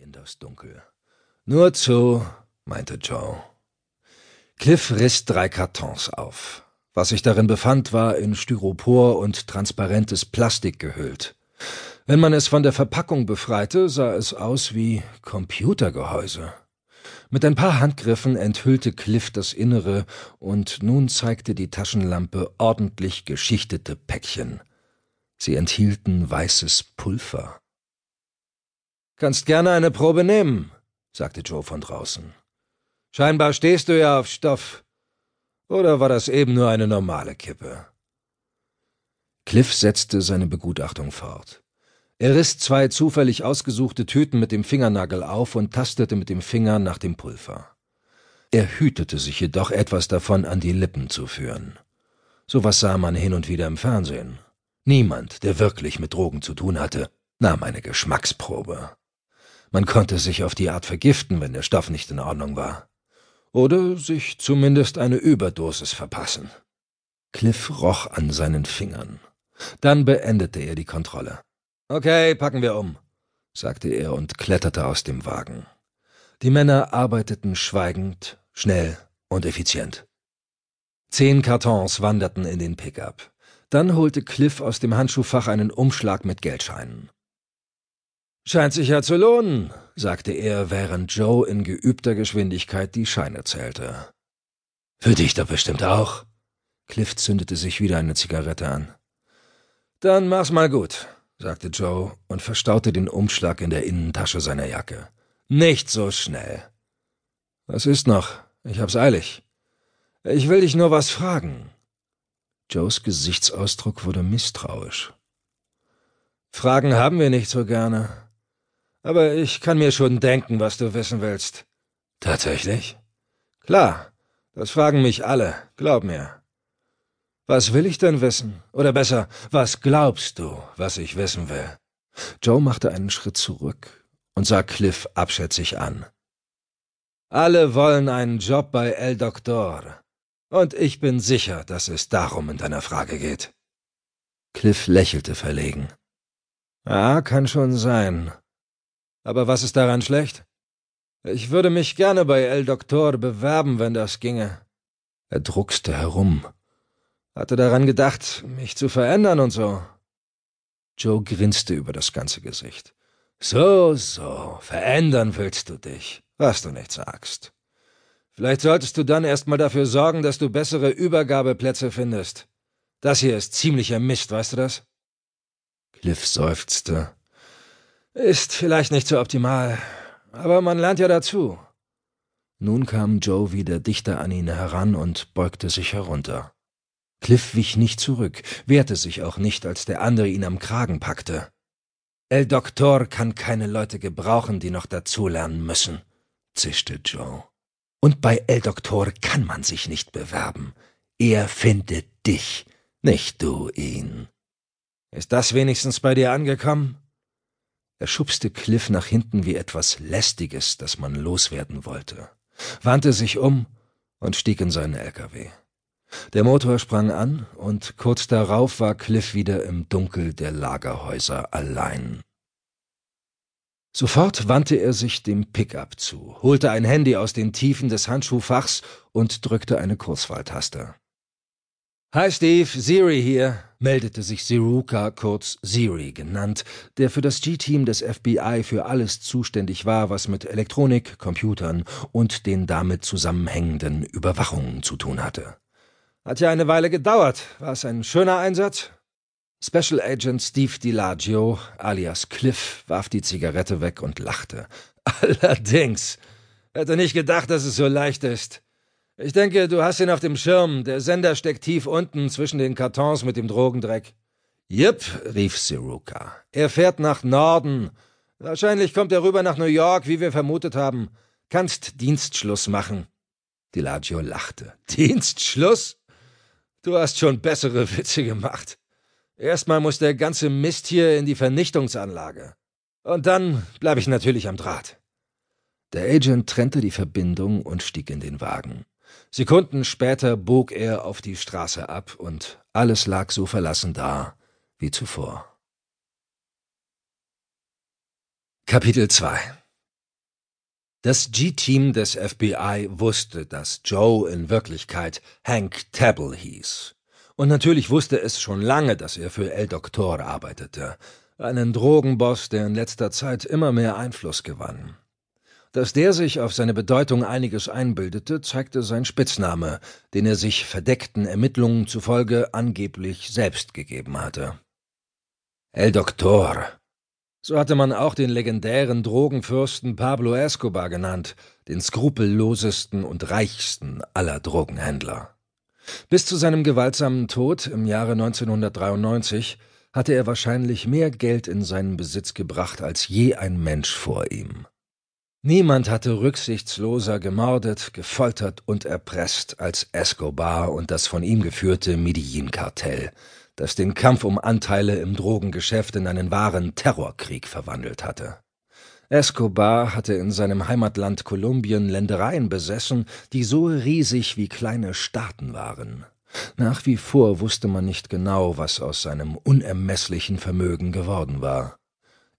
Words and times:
in 0.00 0.12
das 0.12 0.38
Dunkel. 0.38 0.82
Nur 1.44 1.72
zu, 1.72 2.24
meinte 2.64 2.94
Joe. 2.94 3.42
Cliff 4.56 4.90
riss 4.90 5.24
drei 5.24 5.48
Kartons 5.48 6.10
auf. 6.10 6.64
Was 6.92 7.10
sich 7.10 7.22
darin 7.22 7.46
befand, 7.46 7.92
war 7.92 8.16
in 8.16 8.34
Styropor 8.34 9.18
und 9.18 9.46
transparentes 9.46 10.24
Plastik 10.24 10.78
gehüllt. 10.78 11.36
Wenn 12.06 12.20
man 12.20 12.32
es 12.32 12.48
von 12.48 12.62
der 12.62 12.72
Verpackung 12.72 13.26
befreite, 13.26 13.88
sah 13.88 14.14
es 14.14 14.34
aus 14.34 14.74
wie 14.74 15.02
Computergehäuse. 15.22 16.52
Mit 17.30 17.44
ein 17.44 17.54
paar 17.54 17.78
Handgriffen 17.78 18.36
enthüllte 18.36 18.92
Cliff 18.92 19.30
das 19.30 19.52
Innere, 19.52 20.04
und 20.38 20.82
nun 20.82 21.08
zeigte 21.08 21.54
die 21.54 21.70
Taschenlampe 21.70 22.52
ordentlich 22.58 23.24
geschichtete 23.24 23.94
Päckchen. 23.96 24.60
Sie 25.38 25.54
enthielten 25.54 26.28
weißes 26.28 26.82
Pulver. 26.96 27.59
Kannst 29.20 29.44
gerne 29.44 29.72
eine 29.72 29.90
Probe 29.90 30.24
nehmen, 30.24 30.72
sagte 31.12 31.42
Joe 31.42 31.62
von 31.62 31.82
draußen. 31.82 32.32
Scheinbar 33.14 33.52
stehst 33.52 33.88
du 33.88 33.98
ja 33.98 34.18
auf 34.18 34.26
Stoff. 34.26 34.82
Oder 35.68 36.00
war 36.00 36.08
das 36.08 36.28
eben 36.28 36.54
nur 36.54 36.70
eine 36.70 36.86
normale 36.86 37.34
Kippe? 37.34 37.84
Cliff 39.44 39.74
setzte 39.74 40.22
seine 40.22 40.46
Begutachtung 40.46 41.12
fort. 41.12 41.62
Er 42.18 42.34
riss 42.34 42.56
zwei 42.56 42.88
zufällig 42.88 43.44
ausgesuchte 43.44 44.06
Tüten 44.06 44.40
mit 44.40 44.52
dem 44.52 44.64
Fingernagel 44.64 45.22
auf 45.22 45.54
und 45.54 45.74
tastete 45.74 46.16
mit 46.16 46.30
dem 46.30 46.40
Finger 46.40 46.78
nach 46.78 46.96
dem 46.96 47.16
Pulver. 47.16 47.76
Er 48.50 48.78
hütete 48.78 49.18
sich 49.18 49.38
jedoch 49.38 49.70
etwas 49.70 50.08
davon 50.08 50.46
an 50.46 50.60
die 50.60 50.72
Lippen 50.72 51.10
zu 51.10 51.26
führen. 51.26 51.78
Sowas 52.46 52.80
sah 52.80 52.96
man 52.96 53.14
hin 53.14 53.34
und 53.34 53.48
wieder 53.48 53.66
im 53.66 53.76
Fernsehen. 53.76 54.38
Niemand, 54.86 55.42
der 55.42 55.58
wirklich 55.58 55.98
mit 55.98 56.14
Drogen 56.14 56.40
zu 56.40 56.54
tun 56.54 56.80
hatte, 56.80 57.10
nahm 57.38 57.62
eine 57.62 57.82
Geschmacksprobe. 57.82 58.96
Man 59.70 59.86
konnte 59.86 60.18
sich 60.18 60.42
auf 60.42 60.54
die 60.54 60.70
Art 60.70 60.84
vergiften, 60.84 61.40
wenn 61.40 61.52
der 61.52 61.62
Stoff 61.62 61.90
nicht 61.90 62.10
in 62.10 62.18
Ordnung 62.18 62.56
war. 62.56 62.88
Oder 63.52 63.96
sich 63.96 64.38
zumindest 64.38 64.98
eine 64.98 65.16
Überdosis 65.16 65.92
verpassen. 65.92 66.50
Cliff 67.32 67.80
roch 67.80 68.08
an 68.08 68.30
seinen 68.32 68.64
Fingern. 68.64 69.20
Dann 69.80 70.04
beendete 70.04 70.60
er 70.60 70.74
die 70.74 70.84
Kontrolle. 70.84 71.40
Okay, 71.88 72.34
packen 72.34 72.62
wir 72.62 72.74
um, 72.76 72.96
sagte 73.52 73.88
er 73.88 74.12
und 74.12 74.38
kletterte 74.38 74.86
aus 74.86 75.04
dem 75.04 75.24
Wagen. 75.24 75.66
Die 76.42 76.50
Männer 76.50 76.92
arbeiteten 76.92 77.54
schweigend, 77.54 78.38
schnell 78.52 78.96
und 79.28 79.44
effizient. 79.44 80.06
Zehn 81.10 81.42
Kartons 81.42 82.00
wanderten 82.00 82.44
in 82.44 82.58
den 82.58 82.76
Pickup. 82.76 83.32
Dann 83.68 83.94
holte 83.94 84.22
Cliff 84.22 84.60
aus 84.60 84.80
dem 84.80 84.96
Handschuhfach 84.96 85.48
einen 85.48 85.70
Umschlag 85.70 86.24
mit 86.24 86.42
Geldscheinen. 86.42 87.10
Scheint 88.44 88.72
sich 88.72 88.88
ja 88.88 89.02
zu 89.02 89.16
lohnen, 89.16 89.72
sagte 89.96 90.32
er, 90.32 90.70
während 90.70 91.14
Joe 91.14 91.46
in 91.48 91.62
geübter 91.62 92.14
Geschwindigkeit 92.14 92.94
die 92.94 93.06
Scheine 93.06 93.44
zählte. 93.44 94.08
Für 94.98 95.14
dich 95.14 95.34
doch 95.34 95.46
bestimmt 95.46 95.82
auch. 95.82 96.24
Cliff 96.88 97.14
zündete 97.16 97.56
sich 97.56 97.80
wieder 97.80 97.98
eine 97.98 98.14
Zigarette 98.14 98.68
an. 98.68 98.94
Dann 100.00 100.28
mach's 100.28 100.50
mal 100.50 100.68
gut, 100.68 101.08
sagte 101.38 101.68
Joe 101.68 102.16
und 102.26 102.42
verstaute 102.42 102.92
den 102.92 103.08
Umschlag 103.08 103.60
in 103.60 103.70
der 103.70 103.84
Innentasche 103.84 104.40
seiner 104.40 104.66
Jacke. 104.66 105.08
Nicht 105.48 105.90
so 105.90 106.10
schnell. 106.10 106.62
Was 107.66 107.86
ist 107.86 108.06
noch? 108.06 108.40
Ich 108.64 108.80
hab's 108.80 108.96
eilig. 108.96 109.42
Ich 110.24 110.48
will 110.48 110.60
dich 110.60 110.74
nur 110.74 110.90
was 110.90 111.10
fragen. 111.10 111.70
Joes 112.70 113.02
Gesichtsausdruck 113.02 114.04
wurde 114.04 114.22
misstrauisch. 114.22 115.12
Fragen 116.52 116.94
haben 116.94 117.18
wir 117.18 117.30
nicht 117.30 117.48
so 117.48 117.64
gerne. 117.64 118.29
Aber 119.02 119.34
ich 119.34 119.60
kann 119.60 119.78
mir 119.78 119.92
schon 119.92 120.20
denken, 120.20 120.60
was 120.60 120.76
du 120.76 120.94
wissen 120.94 121.20
willst. 121.20 121.66
Tatsächlich? 122.20 122.98
Klar. 123.60 124.12
Das 124.52 124.70
fragen 124.70 125.00
mich 125.00 125.24
alle. 125.24 125.54
Glaub 125.76 126.04
mir. 126.04 126.42
Was 127.46 127.72
will 127.72 127.86
ich 127.86 127.98
denn 127.98 128.20
wissen? 128.20 128.62
Oder 128.72 128.92
besser, 128.92 129.28
was 129.50 129.80
glaubst 129.80 130.38
du, 130.38 130.62
was 130.76 130.98
ich 130.98 131.16
wissen 131.16 131.48
will? 131.48 131.78
Joe 132.42 132.60
machte 132.60 132.92
einen 132.92 133.10
Schritt 133.10 133.36
zurück 133.36 134.06
und 134.34 134.44
sah 134.44 134.62
Cliff 134.62 135.08
abschätzig 135.14 135.78
an. 135.78 136.06
Alle 137.28 137.74
wollen 137.74 138.08
einen 138.08 138.38
Job 138.38 138.70
bei 138.72 138.90
El 138.90 139.16
Doctor. 139.16 140.00
Und 140.48 140.74
ich 140.74 141.00
bin 141.00 141.20
sicher, 141.20 141.64
dass 141.64 141.88
es 141.88 142.08
darum 142.08 142.50
in 142.50 142.56
deiner 142.56 142.82
Frage 142.82 143.18
geht. 143.18 143.52
Cliff 144.52 144.88
lächelte 144.88 145.34
verlegen. 145.34 145.88
Ja, 146.84 147.22
kann 147.22 147.46
schon 147.46 147.76
sein. 147.76 148.32
Aber 149.22 149.46
was 149.46 149.62
ist 149.62 149.76
daran 149.76 150.02
schlecht? 150.02 150.44
Ich 151.22 151.50
würde 151.50 151.70
mich 151.70 151.96
gerne 151.96 152.24
bei 152.24 152.42
El 152.42 152.64
Doctor 152.64 153.18
bewerben, 153.18 153.78
wenn 153.78 153.94
das 153.94 154.20
ginge. 154.20 154.60
Er 155.28 155.40
druckste 155.40 155.96
herum 155.96 156.44
hatte 157.34 157.56
daran 157.56 157.86
gedacht, 157.86 158.44
mich 158.46 158.76
zu 158.76 158.88
verändern 158.88 159.40
und 159.40 159.50
so. 159.50 159.82
Joe 160.98 161.22
grinste 161.22 161.74
über 161.74 161.92
das 161.92 162.12
ganze 162.12 162.40
Gesicht. 162.40 162.94
So, 163.40 163.94
so, 163.94 164.58
verändern 164.60 165.36
willst 165.36 165.70
du 165.70 165.78
dich, 165.78 166.22
was 166.36 166.62
du 166.62 166.70
nicht 166.70 166.92
sagst. 166.92 167.52
Vielleicht 168.32 168.60
solltest 168.60 168.96
du 168.96 169.04
dann 169.04 169.24
erst 169.24 169.46
mal 169.46 169.56
dafür 169.56 169.86
sorgen, 169.86 170.22
dass 170.22 170.38
du 170.38 170.50
bessere 170.50 170.90
Übergabeplätze 170.90 171.90
findest. 171.90 172.48
Das 173.00 173.20
hier 173.20 173.36
ist 173.36 173.54
ziemlicher 173.54 173.98
Mist, 173.98 174.30
weißt 174.30 174.52
du 174.52 174.56
das? 174.56 174.82
Cliff 175.92 176.26
seufzte. 176.26 177.14
Ist 178.14 178.52
vielleicht 178.52 178.90
nicht 178.90 179.06
so 179.06 179.20
optimal, 179.20 179.78
aber 180.32 180.60
man 180.60 180.78
lernt 180.78 180.98
ja 180.98 181.06
dazu. 181.06 181.58
Nun 182.58 182.84
kam 182.84 183.20
Joe 183.20 183.52
wieder 183.52 183.78
dichter 183.78 184.20
an 184.20 184.32
ihn 184.32 184.48
heran 184.48 184.96
und 184.96 185.32
beugte 185.32 185.70
sich 185.70 185.92
herunter. 185.92 186.52
Cliff 187.20 187.54
wich 187.54 187.76
nicht 187.76 188.00
zurück, 188.00 188.42
wehrte 188.66 188.96
sich 188.96 189.22
auch 189.22 189.38
nicht, 189.38 189.64
als 189.64 189.84
der 189.84 190.02
andere 190.02 190.28
ihn 190.28 190.44
am 190.44 190.58
Kragen 190.58 190.98
packte. 190.98 191.52
El 192.28 192.46
Doktor 192.46 193.06
kann 193.06 193.34
keine 193.34 193.66
Leute 193.66 193.98
gebrauchen, 193.98 194.58
die 194.58 194.70
noch 194.70 194.86
dazulernen 194.86 195.64
müssen, 195.64 196.00
zischte 196.54 197.00
Joe. 197.04 197.44
Und 198.00 198.20
bei 198.20 198.42
El 198.46 198.60
Doktor 198.60 199.12
kann 199.20 199.44
man 199.44 199.62
sich 199.62 199.88
nicht 199.88 200.10
bewerben. 200.10 200.74
Er 201.18 201.48
findet 201.48 202.06
dich, 202.26 202.66
nicht 203.02 203.42
du 203.42 203.68
ihn. 203.70 204.28
Ist 205.14 205.32
das 205.32 205.54
wenigstens 205.54 206.00
bei 206.00 206.14
dir 206.14 206.32
angekommen? 206.32 206.96
Er 208.00 208.06
schubste 208.06 208.48
Cliff 208.48 208.88
nach 208.88 209.04
hinten 209.04 209.44
wie 209.44 209.56
etwas 209.56 209.98
Lästiges, 209.98 210.78
das 210.78 210.98
man 210.98 211.14
loswerden 211.14 211.84
wollte, 211.84 212.30
wandte 212.82 213.12
sich 213.12 213.36
um 213.36 213.66
und 214.20 214.36
stieg 214.36 214.62
in 214.62 214.70
seinen 214.70 214.94
LKW. 214.94 215.50
Der 216.32 216.42
Motor 216.42 216.78
sprang 216.78 217.10
an, 217.10 217.46
und 217.56 217.98
kurz 217.98 218.26
darauf 218.26 218.80
war 218.80 218.94
Cliff 218.94 219.34
wieder 219.34 219.64
im 219.64 219.86
Dunkel 219.90 220.32
der 220.32 220.50
Lagerhäuser 220.50 221.52
allein. 221.52 222.22
Sofort 223.94 224.48
wandte 224.48 224.76
er 224.76 224.94
sich 224.94 225.22
dem 225.22 225.52
Pickup 225.52 226.00
zu, 226.00 226.40
holte 226.40 226.70
ein 226.70 226.86
Handy 226.86 227.16
aus 227.16 227.34
den 227.34 227.52
Tiefen 227.52 227.90
des 227.90 228.08
Handschuhfachs 228.08 228.80
und 229.12 229.44
drückte 229.44 229.76
eine 229.76 229.98
Kurzwahltaste. 229.98 230.94
Hi 232.12 232.28
Steve, 232.32 232.66
Siri 232.66 233.22
hier, 233.22 233.62
meldete 233.78 234.24
sich 234.24 234.44
Siruka, 234.44 235.12
kurz 235.12 235.58
Siri 235.62 236.10
genannt, 236.10 236.64
der 236.98 237.08
für 237.08 237.20
das 237.20 237.40
G-Team 237.40 237.84
des 237.84 238.00
FBI 238.02 238.64
für 238.64 238.86
alles 238.86 239.20
zuständig 239.20 239.86
war, 239.86 240.10
was 240.10 240.26
mit 240.26 240.44
Elektronik, 240.44 241.18
Computern 241.18 241.84
und 242.10 242.46
den 242.46 242.66
damit 242.66 243.04
zusammenhängenden 243.04 244.02
Überwachungen 244.02 244.82
zu 244.82 244.96
tun 244.96 245.22
hatte. 245.22 245.56
Hat 246.24 246.40
ja 246.40 246.50
eine 246.50 246.66
Weile 246.66 246.90
gedauert. 246.90 247.42
War 247.60 247.70
es 247.70 247.84
ein 247.84 248.02
schöner 248.02 248.38
Einsatz? 248.38 248.90
Special 249.62 250.00
Agent 250.00 250.42
Steve 250.42 250.80
DiLaggio, 250.82 251.60
alias 251.78 252.28
Cliff, 252.28 252.82
warf 252.88 253.08
die 253.08 253.22
Zigarette 253.22 253.80
weg 253.80 254.02
und 254.02 254.18
lachte. 254.18 254.66
Allerdings. 255.04 256.18
Hätte 256.74 256.96
nicht 256.96 257.14
gedacht, 257.14 257.50
dass 257.50 257.64
es 257.64 257.76
so 257.76 257.86
leicht 257.86 258.24
ist. 258.24 258.64
Ich 259.22 259.34
denke, 259.34 259.68
du 259.68 259.82
hast 259.82 260.00
ihn 260.00 260.08
auf 260.08 260.20
dem 260.20 260.34
Schirm. 260.34 260.82
Der 260.82 261.02
Sender 261.02 261.36
steckt 261.36 261.62
tief 261.62 261.86
unten 261.86 262.30
zwischen 262.30 262.56
den 262.56 262.74
Kartons 262.74 263.22
mit 263.22 263.36
dem 263.36 263.48
Drogendreck. 263.48 264.14
Jip, 264.68 265.04
rief 265.34 265.58
Siruka. 265.58 266.34
Er 266.52 266.70
fährt 266.70 267.00
nach 267.00 267.22
Norden. 267.22 267.90
Wahrscheinlich 268.38 268.94
kommt 268.94 269.12
er 269.12 269.22
rüber 269.22 269.42
nach 269.42 269.58
New 269.58 269.66
York, 269.66 270.06
wie 270.06 270.20
wir 270.20 270.32
vermutet 270.32 270.74
haben. 270.74 271.10
Kannst 271.50 272.00
Dienstschluss 272.00 272.68
machen. 272.68 273.08
Dilaggio 273.74 274.20
lachte. 274.20 274.72
Dienstschluss? 274.88 275.98
Du 276.82 276.96
hast 276.96 277.18
schon 277.18 277.40
bessere 277.40 277.94
Witze 277.98 278.24
gemacht. 278.24 278.78
Erstmal 279.36 279.80
muss 279.80 279.98
der 279.98 280.14
ganze 280.14 280.48
Mist 280.48 280.86
hier 280.86 281.18
in 281.18 281.26
die 281.26 281.34
Vernichtungsanlage. 281.34 282.54
Und 283.02 283.26
dann 283.26 283.66
bleibe 283.80 284.00
ich 284.00 284.06
natürlich 284.06 284.48
am 284.48 284.56
Draht. 284.56 284.98
Der 285.92 286.04
Agent 286.04 286.48
trennte 286.48 286.80
die 286.80 286.90
Verbindung 286.90 287.60
und 287.60 287.82
stieg 287.82 288.08
in 288.08 288.20
den 288.20 288.40
Wagen. 288.40 288.86
Sekunden 289.30 289.84
später 289.84 290.36
bog 290.36 290.72
er 290.72 291.04
auf 291.04 291.22
die 291.22 291.36
Straße 291.36 291.88
ab 291.88 292.16
und 292.16 292.58
alles 292.72 293.06
lag 293.06 293.30
so 293.30 293.46
verlassen 293.46 293.94
da 293.94 294.36
wie 294.78 294.90
zuvor. 294.90 295.46
Kapitel 298.66 299.08
2 299.08 299.38
Das 301.02 301.30
G-Team 301.32 301.92
des 301.92 302.14
FBI 302.14 302.88
wusste, 302.90 303.46
dass 303.46 303.80
Joe 303.84 304.30
in 304.30 304.48
Wirklichkeit 304.48 305.22
Hank 305.44 305.92
Table 305.92 306.36
hieß. 306.36 306.94
Und 307.36 307.48
natürlich 307.48 307.90
wusste 307.90 308.20
es 308.20 308.40
schon 308.40 308.60
lange, 308.60 308.96
dass 308.96 309.16
er 309.16 309.30
für 309.30 309.52
El 309.52 309.66
Doctor 309.66 310.20
arbeitete, 310.20 310.98
einen 311.38 311.72
Drogenboss, 311.72 312.48
der 312.48 312.66
in 312.66 312.74
letzter 312.74 313.10
Zeit 313.10 313.44
immer 313.44 313.72
mehr 313.72 313.96
Einfluss 313.96 314.42
gewann. 314.42 314.96
Dass 315.72 315.92
der 315.92 316.12
sich 316.12 316.40
auf 316.40 316.52
seine 316.52 316.74
Bedeutung 316.74 317.24
einiges 317.24 317.68
einbildete, 317.68 318.40
zeigte 318.40 318.82
sein 318.82 319.04
Spitzname, 319.04 319.78
den 320.14 320.26
er 320.26 320.34
sich 320.34 320.64
verdeckten 320.64 321.26
Ermittlungen 321.26 321.86
zufolge 321.86 322.52
angeblich 322.54 323.30
selbst 323.30 323.72
gegeben 323.72 324.20
hatte. 324.20 324.58
El 325.72 325.92
Doctor, 325.92 326.66
so 327.42 327.56
hatte 327.56 327.76
man 327.76 327.92
auch 327.92 328.16
den 328.16 328.30
legendären 328.30 329.04
Drogenfürsten 329.04 329.94
Pablo 329.94 330.34
Escobar 330.34 330.90
genannt, 330.90 331.36
den 331.68 331.80
skrupellosesten 331.80 333.04
und 333.04 333.30
reichsten 333.30 334.02
aller 334.12 334.40
Drogenhändler. 334.40 335.36
Bis 336.08 336.26
zu 336.26 336.36
seinem 336.36 336.64
gewaltsamen 336.64 337.28
Tod 337.28 337.68
im 337.68 337.86
Jahre 337.86 338.12
1993 338.12 339.58
hatte 339.92 340.12
er 340.14 340.26
wahrscheinlich 340.26 340.88
mehr 340.88 341.10
Geld 341.10 341.48
in 341.48 341.62
seinen 341.62 341.96
Besitz 341.96 342.34
gebracht 342.34 342.82
als 342.82 343.08
je 343.08 343.36
ein 343.36 343.62
Mensch 343.62 343.94
vor 343.94 344.30
ihm. 344.32 344.66
Niemand 345.42 345.88
hatte 345.88 346.20
rücksichtsloser 346.20 347.18
gemordet, 347.18 347.94
gefoltert 347.94 348.62
und 348.66 348.84
erpresst 348.84 349.58
als 349.58 349.88
Escobar 349.92 350.70
und 350.70 350.90
das 350.90 351.06
von 351.06 351.22
ihm 351.22 351.40
geführte 351.40 351.96
Medellin-Kartell, 351.96 353.10
das 353.56 353.74
den 353.74 353.94
Kampf 353.94 354.24
um 354.24 354.38
Anteile 354.38 354.96
im 354.96 355.16
Drogengeschäft 355.16 355.96
in 355.96 356.06
einen 356.06 356.30
wahren 356.30 356.74
Terrorkrieg 356.74 357.48
verwandelt 357.48 358.04
hatte. 358.04 358.36
Escobar 359.08 359.94
hatte 359.94 360.12
in 360.12 360.30
seinem 360.30 360.68
Heimatland 360.68 361.24
Kolumbien 361.24 361.88
Ländereien 361.88 362.50
besessen, 362.50 363.06
die 363.32 363.42
so 363.42 363.64
riesig 363.64 364.36
wie 364.36 364.48
kleine 364.48 364.92
Staaten 364.92 365.54
waren. 365.54 366.04
Nach 366.58 366.84
wie 366.84 366.98
vor 366.98 367.40
wusste 367.40 367.66
man 367.66 367.86
nicht 367.86 368.10
genau, 368.10 368.58
was 368.58 368.78
aus 368.78 369.00
seinem 369.00 369.36
unermesslichen 369.36 370.36
Vermögen 370.36 370.92
geworden 370.92 371.40
war. 371.40 371.79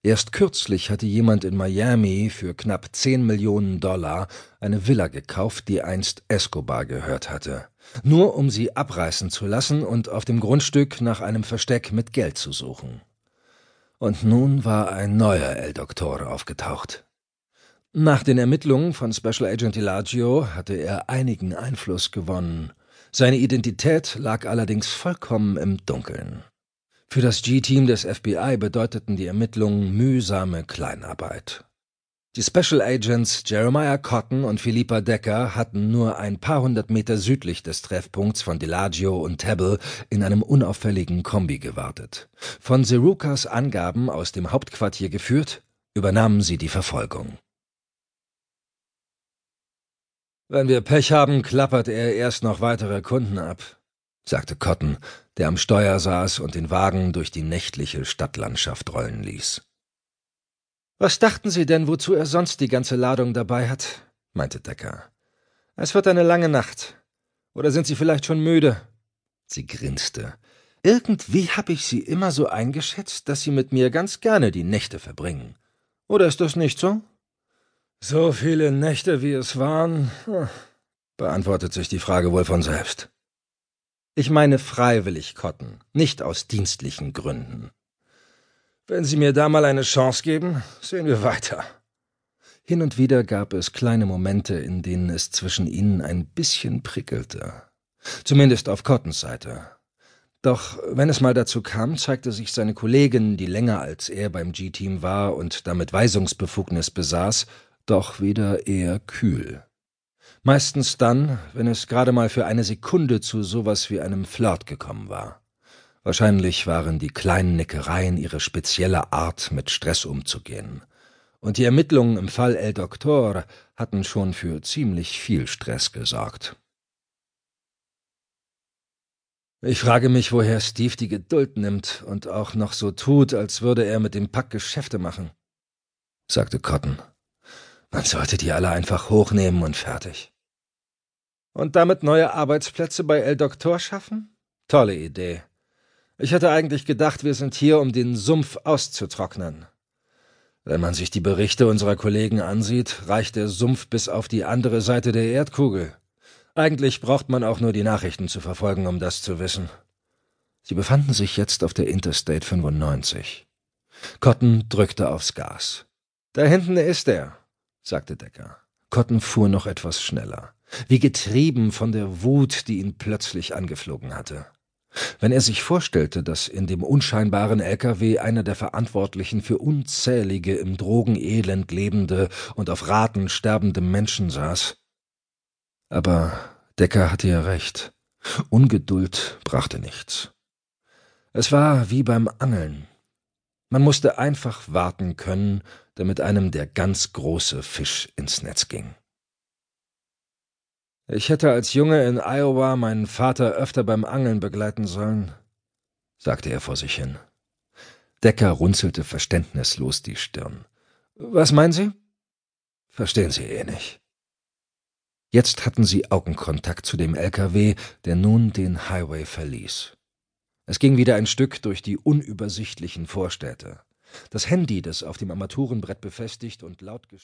Erst 0.04 0.32
kürzlich 0.32 0.90
hatte 0.90 1.06
jemand 1.06 1.44
in 1.44 1.56
Miami 1.56 2.28
für 2.28 2.54
knapp 2.54 2.88
zehn 2.90 3.24
Millionen 3.24 3.78
Dollar 3.78 4.26
eine 4.58 4.88
Villa 4.88 5.06
gekauft, 5.06 5.68
die 5.68 5.80
einst 5.82 6.24
Escobar 6.26 6.86
gehört 6.86 7.30
hatte, 7.30 7.68
nur 8.02 8.34
um 8.34 8.50
sie 8.50 8.74
abreißen 8.74 9.30
zu 9.30 9.46
lassen 9.46 9.84
und 9.84 10.08
auf 10.08 10.24
dem 10.24 10.40
Grundstück 10.40 11.00
nach 11.00 11.20
einem 11.20 11.44
Versteck 11.44 11.92
mit 11.92 12.12
Geld 12.12 12.36
zu 12.36 12.50
suchen. 12.50 13.00
Und 13.98 14.24
nun 14.24 14.64
war 14.64 14.90
ein 14.90 15.16
neuer 15.16 15.50
El 15.50 15.72
Doctor 15.72 16.26
aufgetaucht. 16.26 17.04
Nach 17.92 18.24
den 18.24 18.38
Ermittlungen 18.38 18.94
von 18.94 19.12
Special 19.12 19.48
Agent 19.48 19.76
Elagio 19.76 20.48
hatte 20.52 20.74
er 20.74 21.10
einigen 21.10 21.54
Einfluss 21.54 22.10
gewonnen. 22.10 22.72
Seine 23.12 23.36
Identität 23.36 24.16
lag 24.18 24.46
allerdings 24.46 24.88
vollkommen 24.88 25.56
im 25.56 25.76
Dunkeln. 25.86 26.42
Für 27.12 27.20
das 27.20 27.42
G-Team 27.42 27.86
des 27.86 28.06
FBI 28.06 28.56
bedeuteten 28.56 29.16
die 29.16 29.26
Ermittlungen 29.26 29.94
mühsame 29.94 30.64
Kleinarbeit. 30.64 31.62
Die 32.36 32.42
Special 32.42 32.80
Agents 32.80 33.42
Jeremiah 33.44 33.98
Cotton 33.98 34.44
und 34.44 34.62
Philippa 34.62 35.02
Decker 35.02 35.54
hatten 35.54 35.90
nur 35.90 36.16
ein 36.16 36.40
paar 36.40 36.62
hundert 36.62 36.88
Meter 36.88 37.18
südlich 37.18 37.62
des 37.62 37.82
Treffpunkts 37.82 38.40
von 38.40 38.58
Delagio 38.58 39.18
und 39.18 39.36
Tebble 39.36 39.78
in 40.08 40.22
einem 40.22 40.42
unauffälligen 40.42 41.22
Kombi 41.22 41.58
gewartet. 41.58 42.30
Von 42.38 42.82
Serukas 42.82 43.44
Angaben 43.44 44.08
aus 44.08 44.32
dem 44.32 44.50
Hauptquartier 44.50 45.10
geführt, 45.10 45.62
übernahmen 45.92 46.40
sie 46.40 46.56
die 46.56 46.70
Verfolgung. 46.70 47.36
Wenn 50.48 50.66
wir 50.66 50.80
Pech 50.80 51.12
haben, 51.12 51.42
klappert 51.42 51.88
er 51.88 52.14
erst 52.14 52.42
noch 52.42 52.62
weitere 52.62 53.02
Kunden 53.02 53.36
ab, 53.36 53.78
sagte 54.26 54.56
Cotton, 54.56 54.96
der 55.38 55.48
am 55.48 55.56
Steuer 55.56 55.98
saß 55.98 56.40
und 56.40 56.54
den 56.54 56.70
Wagen 56.70 57.12
durch 57.12 57.30
die 57.30 57.42
nächtliche 57.42 58.04
Stadtlandschaft 58.04 58.92
rollen 58.92 59.22
ließ. 59.22 59.62
Was 60.98 61.18
dachten 61.18 61.50
Sie 61.50 61.66
denn, 61.66 61.88
wozu 61.88 62.14
er 62.14 62.26
sonst 62.26 62.60
die 62.60 62.68
ganze 62.68 62.96
Ladung 62.96 63.34
dabei 63.34 63.68
hat? 63.68 64.02
meinte 64.34 64.60
Decker. 64.60 65.10
Es 65.74 65.94
wird 65.94 66.06
eine 66.06 66.22
lange 66.22 66.48
Nacht. 66.48 66.96
Oder 67.54 67.70
sind 67.70 67.86
Sie 67.86 67.96
vielleicht 67.96 68.26
schon 68.26 68.40
müde? 68.40 68.80
Sie 69.46 69.66
grinste. 69.66 70.34
Irgendwie 70.82 71.48
habe 71.48 71.72
ich 71.72 71.84
Sie 71.86 72.00
immer 72.00 72.32
so 72.32 72.48
eingeschätzt, 72.48 73.28
dass 73.28 73.42
Sie 73.42 73.50
mit 73.50 73.72
mir 73.72 73.90
ganz 73.90 74.20
gerne 74.20 74.50
die 74.50 74.64
Nächte 74.64 74.98
verbringen. 74.98 75.56
Oder 76.08 76.26
ist 76.26 76.40
das 76.40 76.56
nicht 76.56 76.78
so? 76.78 77.00
So 78.00 78.32
viele 78.32 78.72
Nächte, 78.72 79.22
wie 79.22 79.32
es 79.32 79.58
waren, 79.58 80.10
hm, 80.24 80.48
beantwortet 81.16 81.72
sich 81.72 81.88
die 81.88 82.00
Frage 82.00 82.32
wohl 82.32 82.44
von 82.44 82.62
selbst. 82.62 83.11
Ich 84.14 84.28
meine 84.28 84.58
freiwillig, 84.58 85.34
Cotton, 85.34 85.78
nicht 85.94 86.20
aus 86.20 86.46
dienstlichen 86.46 87.14
Gründen. 87.14 87.70
Wenn 88.86 89.04
Sie 89.04 89.16
mir 89.16 89.32
da 89.32 89.48
mal 89.48 89.64
eine 89.64 89.80
Chance 89.80 90.22
geben, 90.22 90.62
sehen 90.82 91.06
wir 91.06 91.22
weiter. 91.22 91.64
Hin 92.62 92.82
und 92.82 92.98
wieder 92.98 93.24
gab 93.24 93.54
es 93.54 93.72
kleine 93.72 94.04
Momente, 94.04 94.54
in 94.54 94.82
denen 94.82 95.08
es 95.08 95.30
zwischen 95.30 95.66
ihnen 95.66 96.02
ein 96.02 96.26
bisschen 96.26 96.82
prickelte. 96.82 97.62
Zumindest 98.24 98.68
auf 98.68 98.84
Cottons 98.84 99.18
Seite. 99.18 99.66
Doch 100.42 100.78
wenn 100.90 101.08
es 101.08 101.22
mal 101.22 101.32
dazu 101.32 101.62
kam, 101.62 101.96
zeigte 101.96 102.32
sich 102.32 102.52
seine 102.52 102.74
Kollegin, 102.74 103.38
die 103.38 103.46
länger 103.46 103.80
als 103.80 104.10
er 104.10 104.28
beim 104.28 104.52
G-Team 104.52 105.00
war 105.00 105.36
und 105.36 105.66
damit 105.66 105.94
Weisungsbefugnis 105.94 106.90
besaß, 106.90 107.46
doch 107.86 108.20
wieder 108.20 108.66
eher 108.66 109.00
kühl. 109.00 109.64
Meistens 110.44 110.96
dann, 110.96 111.38
wenn 111.52 111.68
es 111.68 111.86
gerade 111.86 112.10
mal 112.10 112.28
für 112.28 112.46
eine 112.46 112.64
Sekunde 112.64 113.20
zu 113.20 113.44
sowas 113.44 113.90
wie 113.90 114.00
einem 114.00 114.24
Flirt 114.24 114.66
gekommen 114.66 115.08
war. 115.08 115.40
Wahrscheinlich 116.02 116.66
waren 116.66 116.98
die 116.98 117.10
kleinen 117.10 117.54
Neckereien 117.54 118.16
ihre 118.16 118.40
spezielle 118.40 119.12
Art, 119.12 119.52
mit 119.52 119.70
Stress 119.70 120.04
umzugehen. 120.04 120.82
Und 121.38 121.58
die 121.58 121.64
Ermittlungen 121.64 122.16
im 122.16 122.26
Fall 122.26 122.56
El 122.56 122.74
Doctor 122.74 123.44
hatten 123.76 124.02
schon 124.02 124.32
für 124.34 124.60
ziemlich 124.62 125.20
viel 125.20 125.46
Stress 125.46 125.92
gesorgt. 125.92 126.56
Ich 129.64 129.78
frage 129.78 130.08
mich, 130.08 130.32
woher 130.32 130.60
Steve 130.60 130.96
die 130.96 131.06
Geduld 131.06 131.56
nimmt 131.56 132.02
und 132.04 132.26
auch 132.26 132.54
noch 132.54 132.72
so 132.72 132.90
tut, 132.90 133.32
als 133.32 133.62
würde 133.62 133.84
er 133.84 134.00
mit 134.00 134.14
dem 134.14 134.28
Pack 134.28 134.50
Geschäfte 134.50 134.98
machen, 134.98 135.30
sagte 136.28 136.58
Cotton. 136.58 137.00
Man 137.92 138.04
sollte 138.04 138.38
die 138.38 138.52
alle 138.52 138.70
einfach 138.70 139.10
hochnehmen 139.10 139.62
und 139.62 139.76
fertig. 139.76 140.32
Und 141.52 141.76
damit 141.76 142.02
neue 142.02 142.32
Arbeitsplätze 142.32 143.04
bei 143.04 143.18
El 143.18 143.36
Doktor 143.36 143.78
schaffen? 143.78 144.34
Tolle 144.66 144.96
Idee. 144.96 145.42
Ich 146.16 146.32
hatte 146.32 146.50
eigentlich 146.50 146.86
gedacht, 146.86 147.22
wir 147.22 147.34
sind 147.34 147.54
hier, 147.54 147.80
um 147.80 147.92
den 147.92 148.16
Sumpf 148.16 148.56
auszutrocknen. 148.64 149.66
Wenn 150.64 150.80
man 150.80 150.94
sich 150.94 151.10
die 151.10 151.20
Berichte 151.20 151.66
unserer 151.66 151.96
Kollegen 151.96 152.40
ansieht, 152.40 153.08
reicht 153.08 153.36
der 153.36 153.48
Sumpf 153.48 153.88
bis 153.88 154.08
auf 154.08 154.26
die 154.26 154.44
andere 154.44 154.80
Seite 154.80 155.12
der 155.12 155.24
Erdkugel. 155.24 155.94
Eigentlich 156.54 157.02
braucht 157.02 157.28
man 157.28 157.44
auch 157.44 157.60
nur 157.60 157.74
die 157.74 157.82
Nachrichten 157.82 158.28
zu 158.28 158.40
verfolgen, 158.40 158.86
um 158.86 159.00
das 159.00 159.20
zu 159.20 159.38
wissen. 159.38 159.68
Sie 160.62 160.74
befanden 160.74 161.12
sich 161.12 161.36
jetzt 161.36 161.62
auf 161.62 161.74
der 161.74 161.88
Interstate 161.88 162.46
95. 162.46 163.46
Cotton 164.20 164.64
drückte 164.70 165.10
aufs 165.10 165.34
Gas. 165.34 165.84
Da 166.32 166.44
hinten 166.44 166.76
ist 166.76 167.08
er, 167.08 167.36
sagte 167.82 168.16
Decker. 168.16 168.58
Cotton 168.90 169.20
fuhr 169.20 169.48
noch 169.48 169.66
etwas 169.66 170.02
schneller 170.02 170.54
wie 170.88 170.98
getrieben 170.98 171.72
von 171.72 171.92
der 171.92 172.22
Wut, 172.22 172.68
die 172.68 172.78
ihn 172.78 172.96
plötzlich 172.96 173.54
angeflogen 173.54 174.14
hatte. 174.14 174.46
Wenn 175.20 175.32
er 175.32 175.40
sich 175.40 175.62
vorstellte, 175.62 176.22
dass 176.22 176.48
in 176.48 176.66
dem 176.66 176.82
unscheinbaren 176.82 177.60
LKW 177.60 178.18
einer 178.18 178.42
der 178.42 178.54
Verantwortlichen 178.54 179.40
für 179.40 179.58
unzählige 179.58 180.56
im 180.56 180.76
Drogenelend 180.76 181.72
lebende 181.72 182.28
und 182.54 182.68
auf 182.68 182.88
Raten 182.88 183.30
sterbende 183.30 183.80
Menschen 183.80 184.28
saß. 184.28 184.76
Aber 185.88 186.38
Decker 186.78 187.10
hatte 187.10 187.28
ja 187.28 187.40
recht. 187.40 187.92
Ungeduld 188.50 189.38
brachte 189.44 189.78
nichts. 189.78 190.32
Es 191.32 191.52
war 191.52 191.90
wie 191.90 192.02
beim 192.02 192.28
Angeln. 192.38 192.86
Man 193.70 193.80
musste 193.80 194.18
einfach 194.18 194.64
warten 194.70 195.16
können, 195.16 195.62
damit 195.94 196.20
einem 196.20 196.50
der 196.50 196.66
ganz 196.66 197.12
große 197.12 197.62
Fisch 197.62 198.08
ins 198.16 198.42
Netz 198.42 198.68
ging. 198.68 198.94
Ich 201.08 201.28
hätte 201.28 201.50
als 201.50 201.74
Junge 201.74 202.06
in 202.06 202.18
Iowa 202.18 202.76
meinen 202.76 203.06
Vater 203.06 203.52
öfter 203.52 203.84
beim 203.84 204.04
Angeln 204.04 204.40
begleiten 204.40 204.86
sollen, 204.86 205.32
sagte 206.16 206.50
er 206.50 206.60
vor 206.60 206.76
sich 206.76 206.94
hin. 206.94 207.18
Decker 208.22 208.50
runzelte 208.50 209.04
verständnislos 209.04 210.02
die 210.02 210.16
Stirn. 210.16 210.64
Was 211.14 211.52
meinen 211.52 211.72
Sie? 211.72 211.92
Verstehen 212.88 213.30
Sie 213.30 213.44
eh 213.44 213.64
nicht. 213.64 214.00
Jetzt 215.34 215.64
hatten 215.64 215.84
sie 215.84 216.10
Augenkontakt 216.10 216.84
zu 216.84 216.98
dem 216.98 217.14
LKW, 217.14 217.74
der 218.04 218.16
nun 218.16 218.52
den 218.52 218.90
Highway 218.90 219.24
verließ. 219.24 219.96
Es 220.66 220.78
ging 220.78 220.98
wieder 220.98 221.16
ein 221.16 221.26
Stück 221.26 221.62
durch 221.62 221.80
die 221.80 221.96
unübersichtlichen 221.96 223.06
Vorstädte. 223.06 223.80
Das 224.30 224.48
Handy, 224.50 224.82
das 224.82 225.02
auf 225.02 225.16
dem 225.16 225.30
Armaturenbrett 225.30 226.00
befestigt 226.00 226.62
und 226.62 226.80
laut 226.80 227.08
gestellt 227.08 227.22